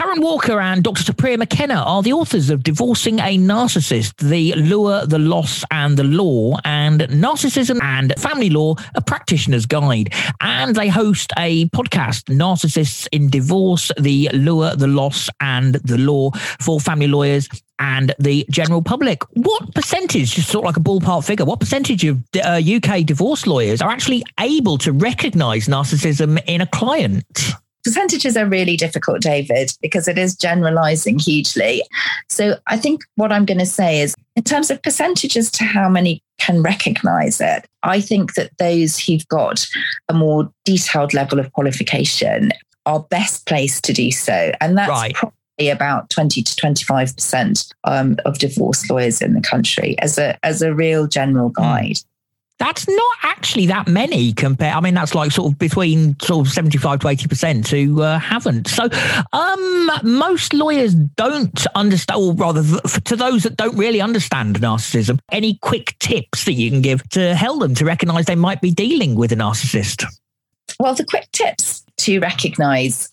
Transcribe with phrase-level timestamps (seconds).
[0.00, 1.12] Karen Walker and Dr.
[1.12, 6.04] Supriya McKenna are the authors of Divorcing a Narcissist, The Lure, the Loss, and the
[6.04, 10.14] Law, and Narcissism and Family Law, a Practitioner's Guide.
[10.40, 16.30] And they host a podcast, Narcissists in Divorce, The Lure, the Loss, and the Law
[16.60, 17.46] for family lawyers
[17.78, 19.22] and the general public.
[19.36, 23.46] What percentage, just sort of like a ballpark figure, what percentage of uh, UK divorce
[23.46, 27.52] lawyers are actually able to recognize narcissism in a client?
[27.84, 31.82] Percentages are really difficult, David, because it is generalizing hugely.
[32.28, 35.88] So I think what I'm going to say is, in terms of percentages to how
[35.88, 39.66] many can recognize it, I think that those who've got
[40.08, 42.52] a more detailed level of qualification
[42.86, 44.52] are best placed to do so.
[44.60, 45.14] And that's right.
[45.14, 50.62] probably about 20 to 25% um, of divorce lawyers in the country as a, as
[50.62, 51.62] a real general hmm.
[51.62, 51.98] guide.
[52.60, 54.74] That's not actually that many compared.
[54.74, 58.68] I mean, that's like sort of between sort of 75 to 80% who uh, haven't.
[58.68, 58.86] So,
[59.32, 65.54] um, most lawyers don't understand, or rather, to those that don't really understand narcissism, any
[65.62, 69.14] quick tips that you can give to help them to recognize they might be dealing
[69.14, 70.04] with a narcissist?
[70.78, 73.10] Well, the quick tips to recognize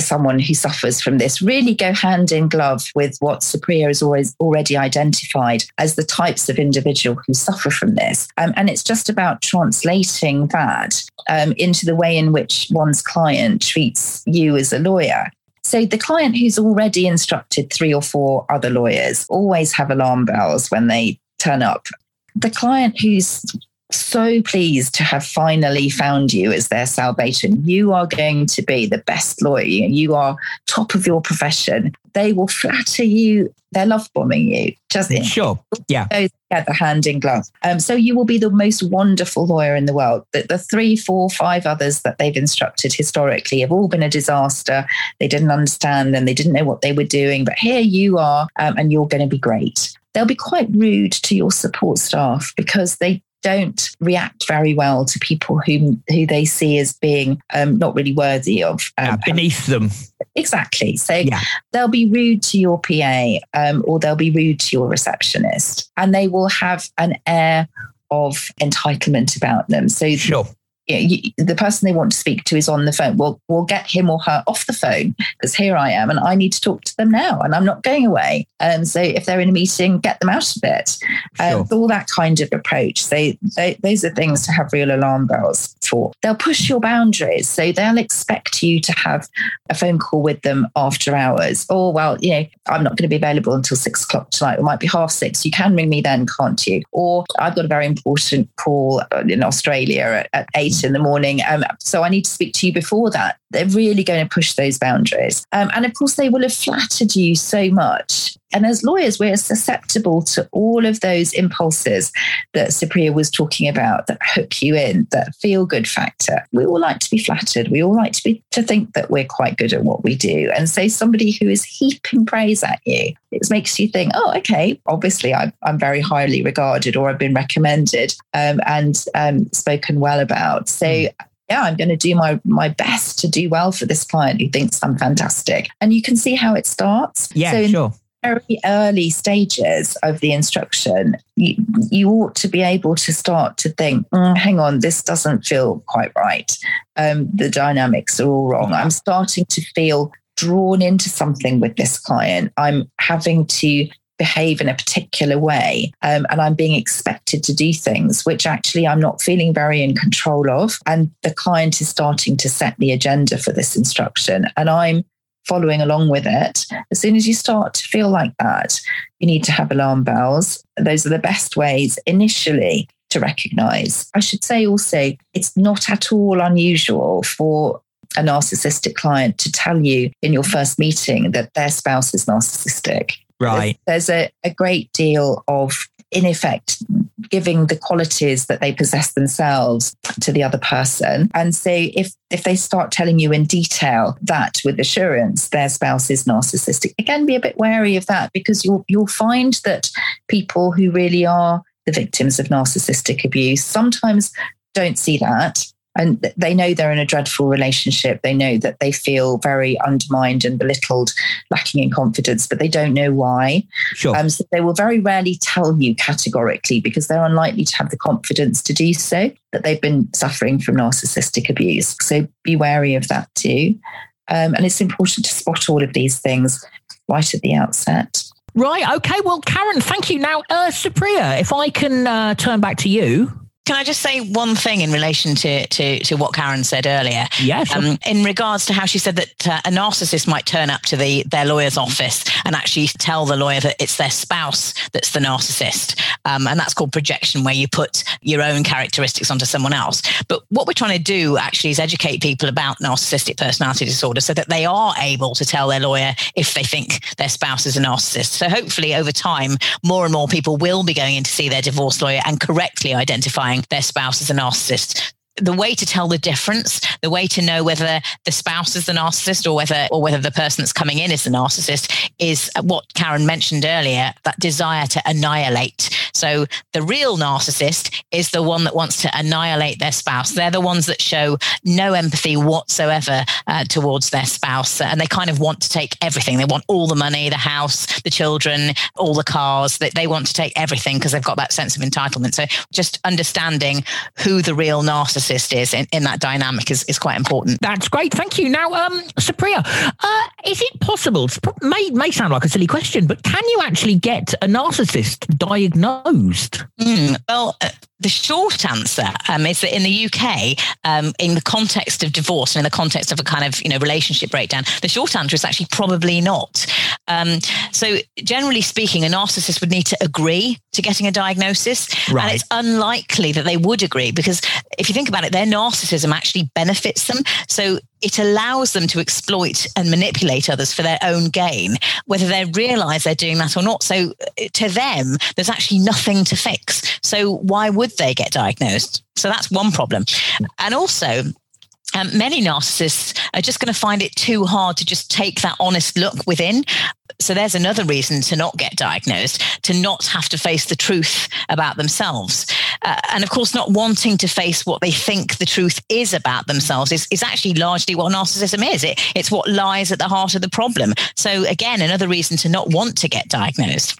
[0.00, 4.34] someone who suffers from this really go hand in glove with what Supriya has always
[4.40, 8.28] already identified as the types of individual who suffer from this.
[8.36, 13.62] Um, and it's just about translating that um, into the way in which one's client
[13.62, 15.30] treats you as a lawyer.
[15.64, 20.70] So the client who's already instructed three or four other lawyers always have alarm bells
[20.70, 21.86] when they turn up.
[22.34, 23.44] The client who's
[23.90, 27.64] so pleased to have finally found you as their salvation.
[27.64, 29.64] You are going to be the best lawyer.
[29.64, 30.36] You are
[30.66, 31.94] top of your profession.
[32.12, 33.52] They will flatter you.
[33.72, 34.72] They're love bombing you.
[34.88, 35.58] Just sure,
[35.88, 36.06] yeah.
[36.50, 37.46] Together, hand in glove.
[37.62, 40.24] Um, so you will be the most wonderful lawyer in the world.
[40.32, 44.86] The, the three, four, five others that they've instructed historically have all been a disaster.
[45.20, 47.44] They didn't understand and they didn't know what they were doing.
[47.44, 51.12] But here you are, um, and you're going to be great they'll be quite rude
[51.12, 56.44] to your support staff because they don't react very well to people who who they
[56.44, 59.90] see as being um, not really worthy of um, yeah, beneath them.
[60.34, 60.96] Exactly.
[60.96, 61.40] So yeah.
[61.72, 66.14] they'll be rude to your PA um, or they'll be rude to your receptionist, and
[66.14, 67.68] they will have an air
[68.10, 69.88] of entitlement about them.
[69.88, 70.48] So sure
[70.88, 73.16] you know, you, the person they want to speak to is on the phone.
[73.16, 76.34] Well, we'll get him or her off the phone because here I am and I
[76.34, 78.46] need to talk to them now and I'm not going away.
[78.60, 80.98] Um, so if they're in a meeting, get them out of it.
[81.38, 81.78] Um, sure.
[81.78, 83.02] All that kind of approach.
[83.04, 86.12] So they, those are things to have real alarm bells for.
[86.22, 87.48] They'll push your boundaries.
[87.48, 89.28] So they'll expect you to have
[89.70, 91.66] a phone call with them after hours.
[91.68, 94.58] Or, well, you know, I'm not going to be available until six o'clock tonight.
[94.58, 95.44] It might be half six.
[95.44, 96.82] You can ring me then, can't you?
[96.92, 101.40] Or I've got a very important call in Australia at, at eight in the morning.
[101.48, 103.38] Um, so I need to speak to you before that.
[103.50, 105.44] They're really going to push those boundaries.
[105.52, 108.37] Um, and of course, they will have flattered you so much.
[108.52, 112.12] And as lawyers, we're susceptible to all of those impulses
[112.54, 116.44] that Supriya was talking about that hook you in, that feel good factor.
[116.52, 117.68] We all like to be flattered.
[117.68, 120.50] We all like to be to think that we're quite good at what we do.
[120.56, 124.80] And so somebody who is heaping praise at you, it makes you think, oh, okay,
[124.86, 130.20] obviously I'm, I'm very highly regarded or I've been recommended um, and um, spoken well
[130.20, 130.68] about.
[130.68, 131.14] So mm
[131.50, 134.50] yeah, I'm going to do my my best to do well for this client who
[134.50, 135.70] thinks I'm fantastic.
[135.80, 137.30] And you can see how it starts.
[137.34, 137.92] Yeah, so sure
[138.22, 141.56] very early stages of the instruction, you,
[141.90, 145.82] you ought to be able to start to think, mm, hang on, this doesn't feel
[145.86, 146.56] quite right.
[146.96, 148.72] Um, the dynamics are all wrong.
[148.72, 152.52] I'm starting to feel drawn into something with this client.
[152.56, 153.88] I'm having to
[154.18, 158.86] behave in a particular way um, and I'm being expected to do things which actually
[158.86, 160.78] I'm not feeling very in control of.
[160.86, 164.46] And the client is starting to set the agenda for this instruction.
[164.56, 165.04] And I'm
[165.48, 166.66] following along with it.
[166.90, 168.80] As soon as you start to feel like that,
[169.18, 170.62] you need to have alarm bells.
[170.76, 174.10] Those are the best ways initially to recognize.
[174.14, 177.80] I should say also, it's not at all unusual for
[178.16, 183.14] a narcissistic client to tell you in your first meeting that their spouse is narcissistic.
[183.40, 183.78] Right.
[183.86, 186.82] There's a, a great deal of in effect
[187.30, 191.30] giving the qualities that they possess themselves to the other person.
[191.34, 196.10] And so if if they start telling you in detail that with assurance their spouse
[196.10, 199.90] is narcissistic again be a bit wary of that because you'll you'll find that
[200.28, 204.30] people who really are the victims of narcissistic abuse sometimes
[204.74, 205.64] don't see that
[205.98, 208.22] and they know they're in a dreadful relationship.
[208.22, 211.12] They know that they feel very undermined and belittled,
[211.50, 213.64] lacking in confidence, but they don't know why.
[213.94, 214.16] Sure.
[214.16, 217.98] Um, so they will very rarely tell you categorically because they're unlikely to have the
[217.98, 221.96] confidence to do so that they've been suffering from narcissistic abuse.
[222.00, 223.78] So be wary of that too.
[224.28, 226.64] Um, and it's important to spot all of these things
[227.08, 228.22] right at the outset.
[228.54, 228.88] Right.
[228.96, 229.20] Okay.
[229.24, 230.18] Well, Karen, thank you.
[230.20, 233.32] Now, uh, Supriya, if I can uh, turn back to you.
[233.68, 237.26] Can I just say one thing in relation to to, to what Karen said earlier?
[237.38, 237.68] Yes.
[237.68, 237.86] Sure.
[237.86, 240.96] Um, in regards to how she said that uh, a narcissist might turn up to
[240.96, 245.20] the their lawyer's office and actually tell the lawyer that it's their spouse that's the
[245.20, 250.00] narcissist, um, and that's called projection, where you put your own characteristics onto someone else.
[250.28, 254.32] But what we're trying to do actually is educate people about narcissistic personality disorder so
[254.32, 257.82] that they are able to tell their lawyer if they think their spouse is a
[257.82, 258.30] narcissist.
[258.30, 261.60] So hopefully, over time, more and more people will be going in to see their
[261.60, 266.18] divorce lawyer and correctly identifying their spouse as a narcissist the way to tell the
[266.18, 270.18] difference, the way to know whether the spouse is the narcissist or whether or whether
[270.18, 274.86] the person that's coming in is the narcissist is what Karen mentioned earlier, that desire
[274.86, 276.07] to annihilate.
[276.18, 280.32] So the real narcissist is the one that wants to annihilate their spouse.
[280.32, 284.80] They're the ones that show no empathy whatsoever uh, towards their spouse.
[284.80, 286.38] And they kind of want to take everything.
[286.38, 289.78] They want all the money, the house, the children, all the cars.
[289.78, 292.34] They, they want to take everything because they've got that sense of entitlement.
[292.34, 293.84] So just understanding
[294.18, 297.60] who the real narcissist is in, in that dynamic is, is quite important.
[297.60, 298.12] That's great.
[298.12, 298.48] Thank you.
[298.48, 303.06] Now, um, Supriya, uh, is it possible, it may, may sound like a silly question,
[303.06, 306.07] but can you actually get a narcissist diagnosed?
[306.80, 307.70] Mm, well, uh,
[308.00, 312.54] the short answer um, is that in the UK, um, in the context of divorce
[312.54, 315.34] and in the context of a kind of you know relationship breakdown, the short answer
[315.34, 316.66] is actually probably not.
[317.08, 317.40] Um,
[317.72, 322.24] so, generally speaking, a narcissist would need to agree to getting a diagnosis, right.
[322.24, 324.40] and it's unlikely that they would agree because
[324.78, 327.18] if you think about it, their narcissism actually benefits them.
[327.48, 332.44] So it allows them to exploit and manipulate others for their own gain, whether they
[332.46, 333.82] realize they're doing that or not.
[333.82, 336.98] So uh, to them, there's actually nothing to fix.
[337.02, 339.02] So why would they get diagnosed?
[339.16, 340.04] So that's one problem.
[340.58, 341.24] And also,
[341.94, 345.56] um, many narcissists are just going to find it too hard to just take that
[345.58, 346.64] honest look within.
[347.20, 351.28] So there's another reason to not get diagnosed, to not have to face the truth
[351.48, 352.46] about themselves.
[352.82, 356.46] Uh, and of course, not wanting to face what they think the truth is about
[356.46, 358.84] themselves is, is actually largely what narcissism is.
[358.84, 360.92] It, it's what lies at the heart of the problem.
[361.16, 363.98] So again, another reason to not want to get diagnosed.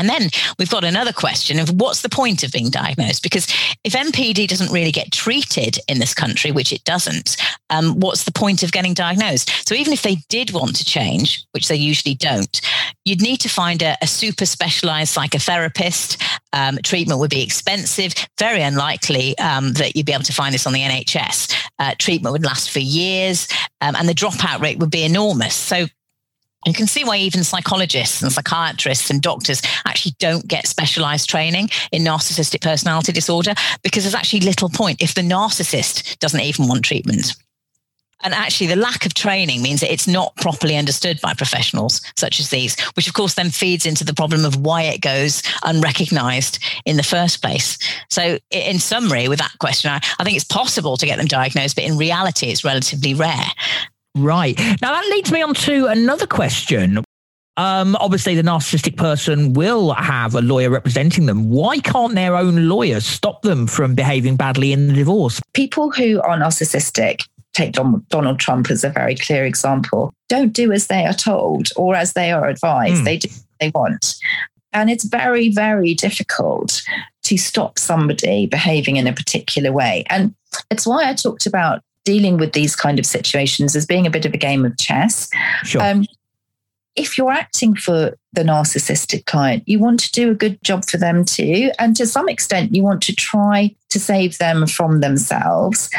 [0.00, 3.22] And then we've got another question of what's the point of being diagnosed?
[3.22, 3.46] Because
[3.84, 7.36] if NPD doesn't really get treated in this country, which it doesn't,
[7.68, 9.68] um, what's the point of getting diagnosed?
[9.68, 12.62] So even if they did want to change, which they usually don't,
[13.04, 16.16] you'd need to find a, a super specialized psychotherapist.
[16.54, 20.66] Um, treatment would be expensive, very unlikely um, that you'd be able to find this
[20.66, 21.54] on the NHS.
[21.78, 23.48] Uh, treatment would last for years,
[23.82, 25.54] um, and the dropout rate would be enormous.
[25.54, 25.88] So
[26.66, 31.70] you can see why even psychologists and psychiatrists and doctors actually don't get specialized training
[31.90, 36.84] in narcissistic personality disorder because there's actually little point if the narcissist doesn't even want
[36.84, 37.34] treatment.
[38.22, 42.38] And actually, the lack of training means that it's not properly understood by professionals such
[42.38, 46.58] as these, which of course then feeds into the problem of why it goes unrecognized
[46.84, 47.78] in the first place.
[48.10, 51.76] So, in summary, with that question, I, I think it's possible to get them diagnosed,
[51.76, 53.46] but in reality, it's relatively rare.
[54.16, 54.58] Right.
[54.58, 57.04] Now, that leads me on to another question.
[57.56, 61.50] Um, obviously, the narcissistic person will have a lawyer representing them.
[61.50, 65.40] Why can't their own lawyer stop them from behaving badly in the divorce?
[65.52, 70.86] People who are narcissistic, take Donald Trump as a very clear example, don't do as
[70.86, 73.02] they are told or as they are advised.
[73.02, 73.04] Mm.
[73.04, 74.14] They do what they want.
[74.72, 76.80] And it's very, very difficult
[77.24, 80.04] to stop somebody behaving in a particular way.
[80.08, 80.34] And
[80.70, 84.24] it's why I talked about dealing with these kind of situations as being a bit
[84.24, 85.28] of a game of chess.
[85.64, 85.82] Sure.
[85.82, 86.06] Um,
[86.96, 90.96] if you're acting for the narcissistic client, you want to do a good job for
[90.96, 91.70] them too.
[91.78, 95.90] And to some extent, you want to try to save them from themselves.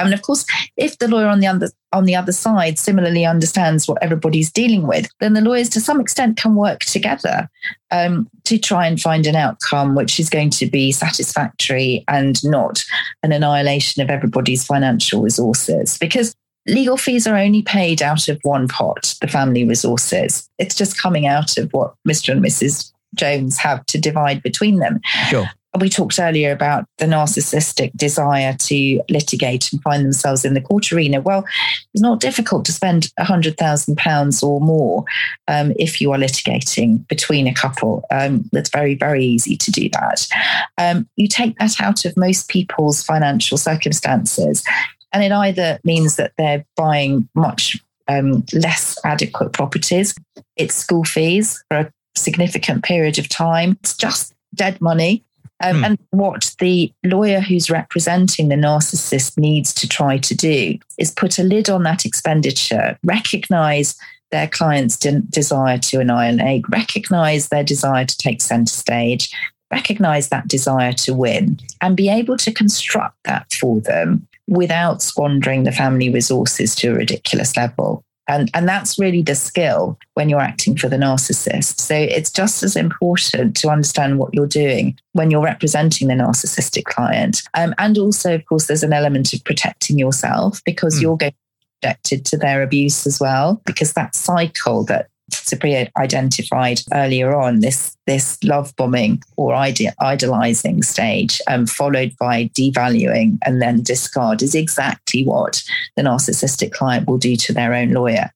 [0.00, 0.44] I mean, of course,
[0.76, 4.86] if the lawyer on the other on the other side similarly understands what everybody's dealing
[4.86, 7.48] with, then the lawyers to some extent can work together
[7.90, 12.84] um, to try and find an outcome which is going to be satisfactory and not
[13.22, 15.98] an annihilation of everybody's financial resources.
[15.98, 16.34] Because
[16.66, 20.48] legal fees are only paid out of one pot, the family resources.
[20.58, 22.32] It's just coming out of what Mr.
[22.32, 22.92] and Mrs.
[23.16, 25.00] Jones have to divide between them.
[25.28, 30.60] Sure we talked earlier about the narcissistic desire to litigate and find themselves in the
[30.60, 31.20] court arena.
[31.20, 31.44] Well,
[31.94, 35.04] it's not difficult to spend £100,000 or more
[35.46, 38.04] um, if you are litigating between a couple.
[38.10, 40.26] Um, it's very, very easy to do that.
[40.76, 44.64] Um, you take that out of most people's financial circumstances,
[45.12, 50.16] and it either means that they're buying much um, less adequate properties,
[50.56, 55.24] it's school fees for a significant period of time, it's just dead money
[55.60, 55.86] Um, mm.
[55.86, 61.38] And what the lawyer who's representing the narcissist needs to try to do is put
[61.38, 63.94] a lid on that expenditure, recognize
[64.30, 69.34] their client's de- desire to annihilate, recognize their desire to take center stage,
[69.70, 75.64] recognize that desire to win, and be able to construct that for them without squandering
[75.64, 78.04] the family resources to a ridiculous level.
[78.28, 81.80] And, and that's really the skill when you're acting for the narcissist.
[81.80, 86.84] So it's just as important to understand what you're doing when you're representing the narcissistic
[86.84, 87.42] client.
[87.54, 91.02] Um, and also, of course, there's an element of protecting yourself because mm.
[91.02, 91.34] you're going
[91.82, 97.96] subjected to their abuse as well, because that cycle that Supriya identified earlier on, this
[98.10, 105.24] this love bombing or idolizing stage, um, followed by devaluing and then discard, is exactly
[105.24, 105.62] what
[105.96, 108.28] the narcissistic client will do to their own lawyer.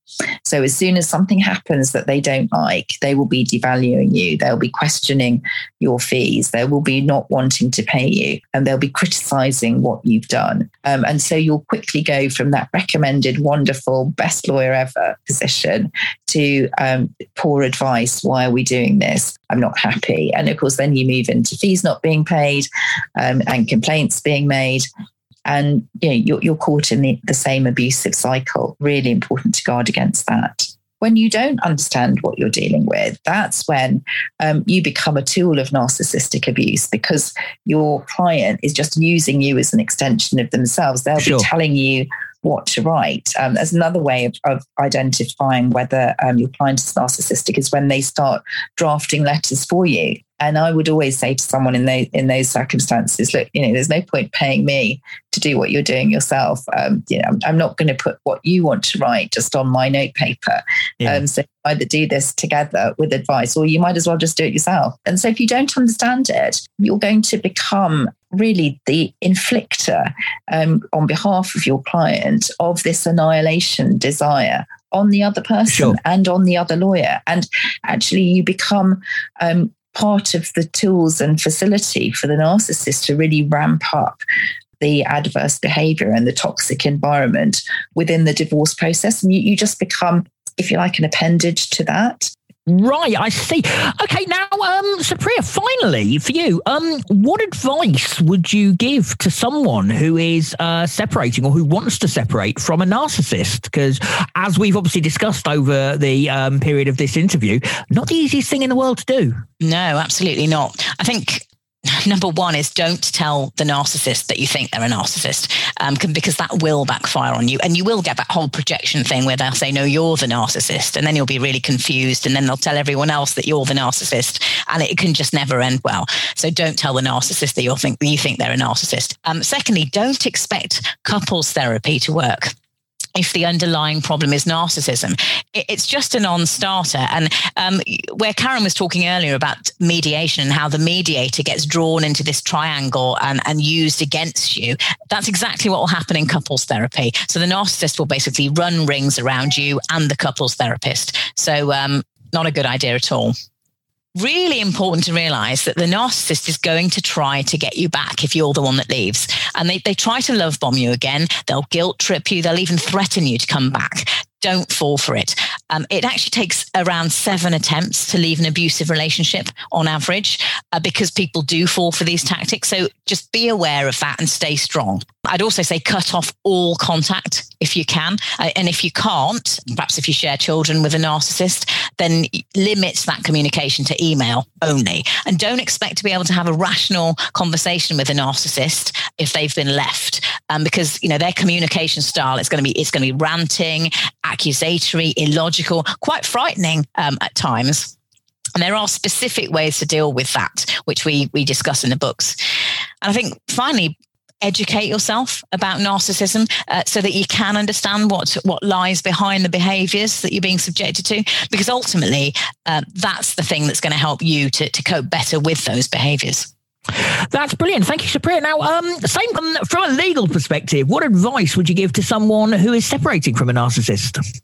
[0.44, 4.38] So as soon as something happens that they don't like, they will be devaluing you.
[4.38, 5.42] They'll be questioning
[5.80, 6.52] your fees.
[6.52, 10.70] They will be not wanting to pay you, and they'll be criticizing what you've done.
[10.84, 15.90] Um, and so you'll quickly go from that recommended, wonderful, best lawyer ever position
[16.28, 18.22] to um, poor advice.
[18.22, 19.36] Why are we doing this?
[19.54, 20.32] I'm not happy.
[20.34, 22.66] And of course, then you move into fees not being paid
[23.18, 24.82] um, and complaints being made.
[25.44, 28.76] And you know, you're, you're caught in the, the same abusive cycle.
[28.80, 30.66] Really important to guard against that
[31.04, 34.02] when you don't understand what you're dealing with, that's when
[34.40, 37.34] um, you become a tool of narcissistic abuse because
[37.66, 41.02] your client is just using you as an extension of themselves.
[41.02, 41.38] They'll sure.
[41.38, 42.06] be telling you
[42.44, 43.32] what to write.
[43.38, 47.88] Um, there's another way of, of identifying whether um, your client is narcissistic is when
[47.88, 48.42] they start
[48.76, 50.16] drafting letters for you.
[50.40, 53.72] And I would always say to someone in those in those circumstances, look, you know,
[53.72, 55.00] there's no point paying me
[55.32, 56.60] to do what you're doing yourself.
[56.76, 59.56] Um, you know, I'm, I'm not going to put what you want to write just
[59.56, 60.60] on my note paper.
[60.98, 61.14] Yeah.
[61.14, 64.44] Um, so either do this together with advice, or you might as well just do
[64.44, 64.94] it yourself.
[65.06, 70.12] And so if you don't understand it, you're going to become really the inflictor
[70.50, 75.94] um, on behalf of your client of this annihilation desire on the other person sure.
[76.04, 77.20] and on the other lawyer.
[77.26, 77.48] And
[77.84, 79.02] actually, you become
[79.40, 84.20] um, part of the tools and facility for the narcissist to really ramp up
[84.80, 87.62] the adverse behavior and the toxic environment
[87.94, 89.22] within the divorce process.
[89.22, 90.26] And you, you just become,
[90.58, 92.30] if you like, an appendage to that.
[92.66, 93.62] Right, I see.
[94.02, 99.90] Okay, now, um, Supriya, finally for you, um, what advice would you give to someone
[99.90, 103.64] who is uh, separating or who wants to separate from a narcissist?
[103.64, 104.00] Because
[104.34, 108.62] as we've obviously discussed over the um, period of this interview, not the easiest thing
[108.62, 109.34] in the world to do.
[109.60, 110.86] No, absolutely not.
[110.98, 111.46] I think
[112.06, 116.36] number one is don't tell the narcissist that you think they're a narcissist um, because
[116.36, 117.58] that will backfire on you.
[117.62, 120.96] And you will get that whole projection thing where they'll say no you're the narcissist.
[120.96, 123.74] And then you'll be really confused and then they'll tell everyone else that you're the
[123.74, 126.06] narcissist and it can just never end well.
[126.36, 129.16] So don't tell the narcissist that you think you think they're a narcissist.
[129.24, 132.48] Um, secondly don't expect couples therapy to work
[133.14, 135.18] if the underlying problem is narcissism.
[135.54, 137.06] It's just a non starter.
[137.10, 137.80] And um,
[138.14, 142.42] where Karen was talking earlier about mediation and how the mediator gets drawn into this
[142.42, 144.76] triangle and, and used against you,
[145.10, 147.12] that's exactly what will happen in couples therapy.
[147.28, 151.16] So the narcissist will basically run rings around you and the couples therapist.
[151.36, 152.02] So, um,
[152.32, 153.34] not a good idea at all
[154.20, 158.22] really important to realize that the narcissist is going to try to get you back
[158.22, 159.28] if you're the one that leaves.
[159.54, 161.26] And they, they try to love bomb you again.
[161.46, 162.42] They'll guilt trip you.
[162.42, 164.08] They'll even threaten you to come back.
[164.44, 165.34] Don't fall for it.
[165.70, 170.38] Um, it actually takes around seven attempts to leave an abusive relationship on average
[170.70, 172.68] uh, because people do fall for these tactics.
[172.68, 175.02] So just be aware of that and stay strong.
[175.26, 178.18] I'd also say cut off all contact if you can.
[178.38, 182.96] Uh, and if you can't, perhaps if you share children with a narcissist, then limit
[183.06, 185.04] that communication to email only.
[185.24, 189.32] And don't expect to be able to have a rational conversation with a narcissist if
[189.32, 190.20] they've been left.
[190.50, 193.18] Um, because you know their communication style is going to be it's going to be
[193.18, 193.90] ranting,
[194.34, 197.96] accusatory, illogical, quite frightening um, at times.
[198.54, 201.96] And there are specific ways to deal with that, which we we discuss in the
[201.96, 202.36] books.
[203.02, 203.98] And I think finally,
[204.44, 209.48] educate yourself about narcissism uh, so that you can understand what what lies behind the
[209.48, 212.34] behaviors that you're being subjected to because ultimately
[212.66, 215.88] uh, that's the thing that's going to help you to, to cope better with those
[215.88, 216.54] behaviors
[217.30, 217.86] that's brilliant.
[217.86, 218.42] Thank you, Supriya.
[218.42, 222.52] Now, um, same um, from a legal perspective, what advice would you give to someone
[222.52, 224.42] who is separating from a narcissist?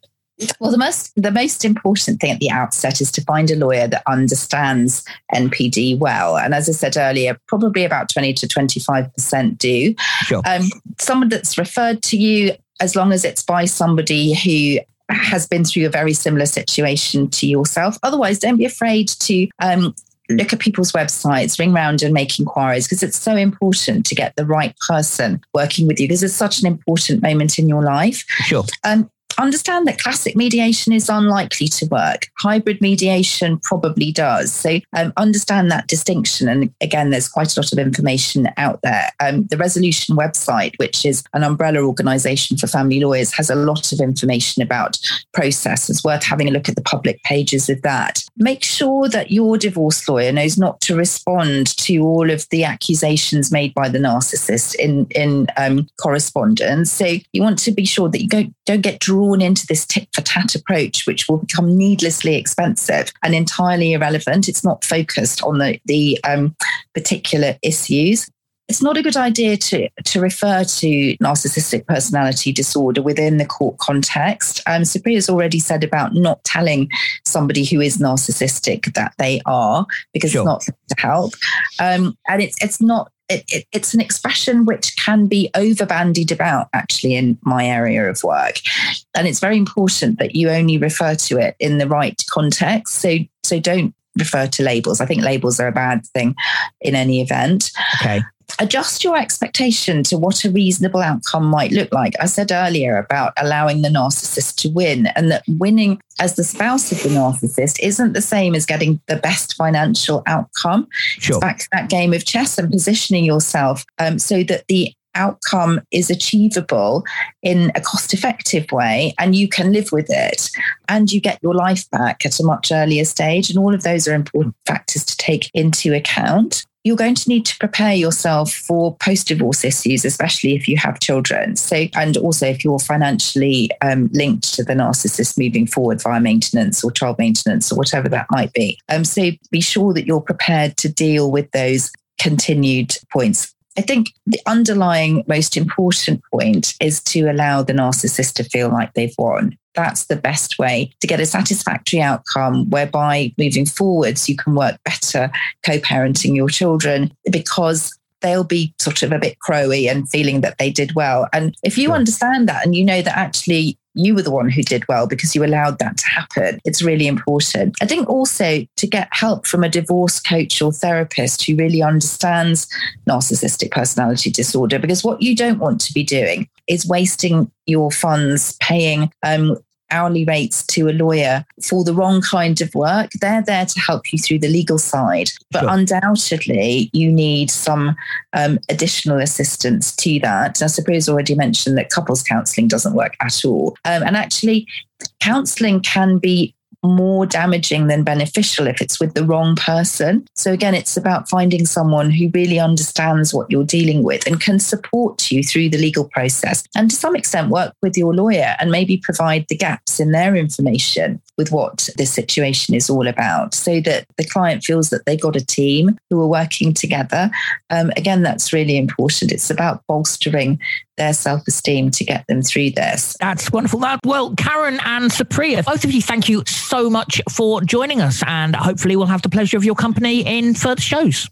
[0.58, 3.86] Well, the most the most important thing at the outset is to find a lawyer
[3.88, 6.38] that understands NPD well.
[6.38, 9.94] And as I said earlier, probably about twenty to twenty five percent do.
[10.22, 10.42] Sure.
[10.46, 15.64] Um, someone that's referred to you, as long as it's by somebody who has been
[15.64, 17.98] through a very similar situation to yourself.
[18.02, 19.94] Otherwise, don't be afraid to um,
[20.36, 24.36] look at people's websites, ring round and make inquiries because it's so important to get
[24.36, 28.24] the right person working with you This is such an important moment in your life.
[28.44, 28.64] Sure.
[28.84, 29.10] Um,
[29.40, 32.28] understand that classic mediation is unlikely to work.
[32.38, 34.52] Hybrid mediation probably does.
[34.52, 36.48] So um, understand that distinction.
[36.48, 39.10] And again, there's quite a lot of information out there.
[39.20, 43.92] Um, the Resolution website, which is an umbrella organisation for family lawyers, has a lot
[43.92, 44.98] of information about
[45.32, 45.88] process.
[45.88, 48.24] It's worth having a look at the public pages of that.
[48.36, 53.52] Make sure that your divorce lawyer knows not to respond to all of the accusations
[53.52, 56.90] made by the narcissist in in um, correspondence.
[56.90, 59.86] So you want to be sure that you don't don't get drawn drawn into this
[59.86, 64.48] tit for tat approach, which will become needlessly expensive and entirely irrelevant.
[64.48, 66.56] It's not focused on the, the um,
[66.94, 68.28] particular issues
[68.68, 73.78] it's not a good idea to, to refer to narcissistic personality disorder within the court
[73.78, 74.62] context.
[74.64, 76.88] Um, Supriya's already said about not telling
[77.26, 80.42] somebody who is narcissistic that they are because sure.
[80.42, 81.32] it's not to help.
[81.80, 86.32] Um, and it's it's not it, it, it's an expression which can be over bandied
[86.32, 88.56] about actually in my area of work.
[89.14, 92.96] And it's very important that you only refer to it in the right context.
[92.96, 95.00] So so don't refer to labels.
[95.00, 96.34] I think labels are a bad thing
[96.80, 97.70] in any event.
[98.00, 98.20] Okay
[98.58, 102.14] adjust your expectation to what a reasonable outcome might look like.
[102.20, 106.92] I said earlier about allowing the narcissist to win, and that winning as the spouse
[106.92, 110.86] of the narcissist isn't the same as getting the best financial outcome.
[110.92, 111.36] Sure.
[111.36, 115.80] It's back to that game of chess and positioning yourself um, so that the outcome
[115.90, 117.04] is achievable
[117.42, 120.48] in a cost effective way and you can live with it
[120.88, 123.50] and you get your life back at a much earlier stage.
[123.50, 127.44] And all of those are important factors to take into account you're going to need
[127.44, 131.56] to prepare yourself for post divorce issues, especially if you have children.
[131.56, 136.82] So, and also if you're financially um, linked to the narcissist moving forward via maintenance
[136.82, 138.78] or child maintenance or whatever that might be.
[138.88, 143.54] Um, so, be sure that you're prepared to deal with those continued points.
[143.78, 148.94] I think the underlying most important point is to allow the narcissist to feel like
[148.94, 154.36] they've won that's the best way to get a satisfactory outcome whereby moving forwards you
[154.36, 155.30] can work better
[155.64, 160.70] co-parenting your children because they'll be sort of a bit crowy and feeling that they
[160.70, 161.94] did well and if you sure.
[161.94, 165.34] understand that and you know that actually you were the one who did well because
[165.34, 166.60] you allowed that to happen.
[166.64, 167.76] It's really important.
[167.82, 172.68] I think also to get help from a divorce coach or therapist who really understands
[173.08, 178.56] narcissistic personality disorder, because what you don't want to be doing is wasting your funds
[178.60, 179.56] paying um,
[179.90, 183.10] hourly rates to a lawyer for the wrong kind of work.
[183.20, 185.70] They're there to help you through the legal side, but sure.
[185.70, 187.96] undoubtedly you need some
[188.32, 190.56] um, additional assistance to that.
[190.56, 194.66] Supriya's already mentioned that couples counselling doesn't work at all, um, and actually.
[195.20, 200.26] Counselling can be more damaging than beneficial if it's with the wrong person.
[200.34, 204.58] So, again, it's about finding someone who really understands what you're dealing with and can
[204.58, 206.64] support you through the legal process.
[206.74, 210.34] And to some extent, work with your lawyer and maybe provide the gaps in their
[210.36, 215.16] information with what this situation is all about so that the client feels that they
[215.16, 217.30] got a team who are working together.
[217.70, 219.32] Um, again, that's really important.
[219.32, 220.58] It's about bolstering
[221.00, 223.16] their self esteem to get them through this.
[223.18, 223.80] That's wonderful.
[224.04, 228.22] Well, Karen and Supriya, both of you, thank you so much for joining us.
[228.26, 231.28] And hopefully, we'll have the pleasure of your company in further shows.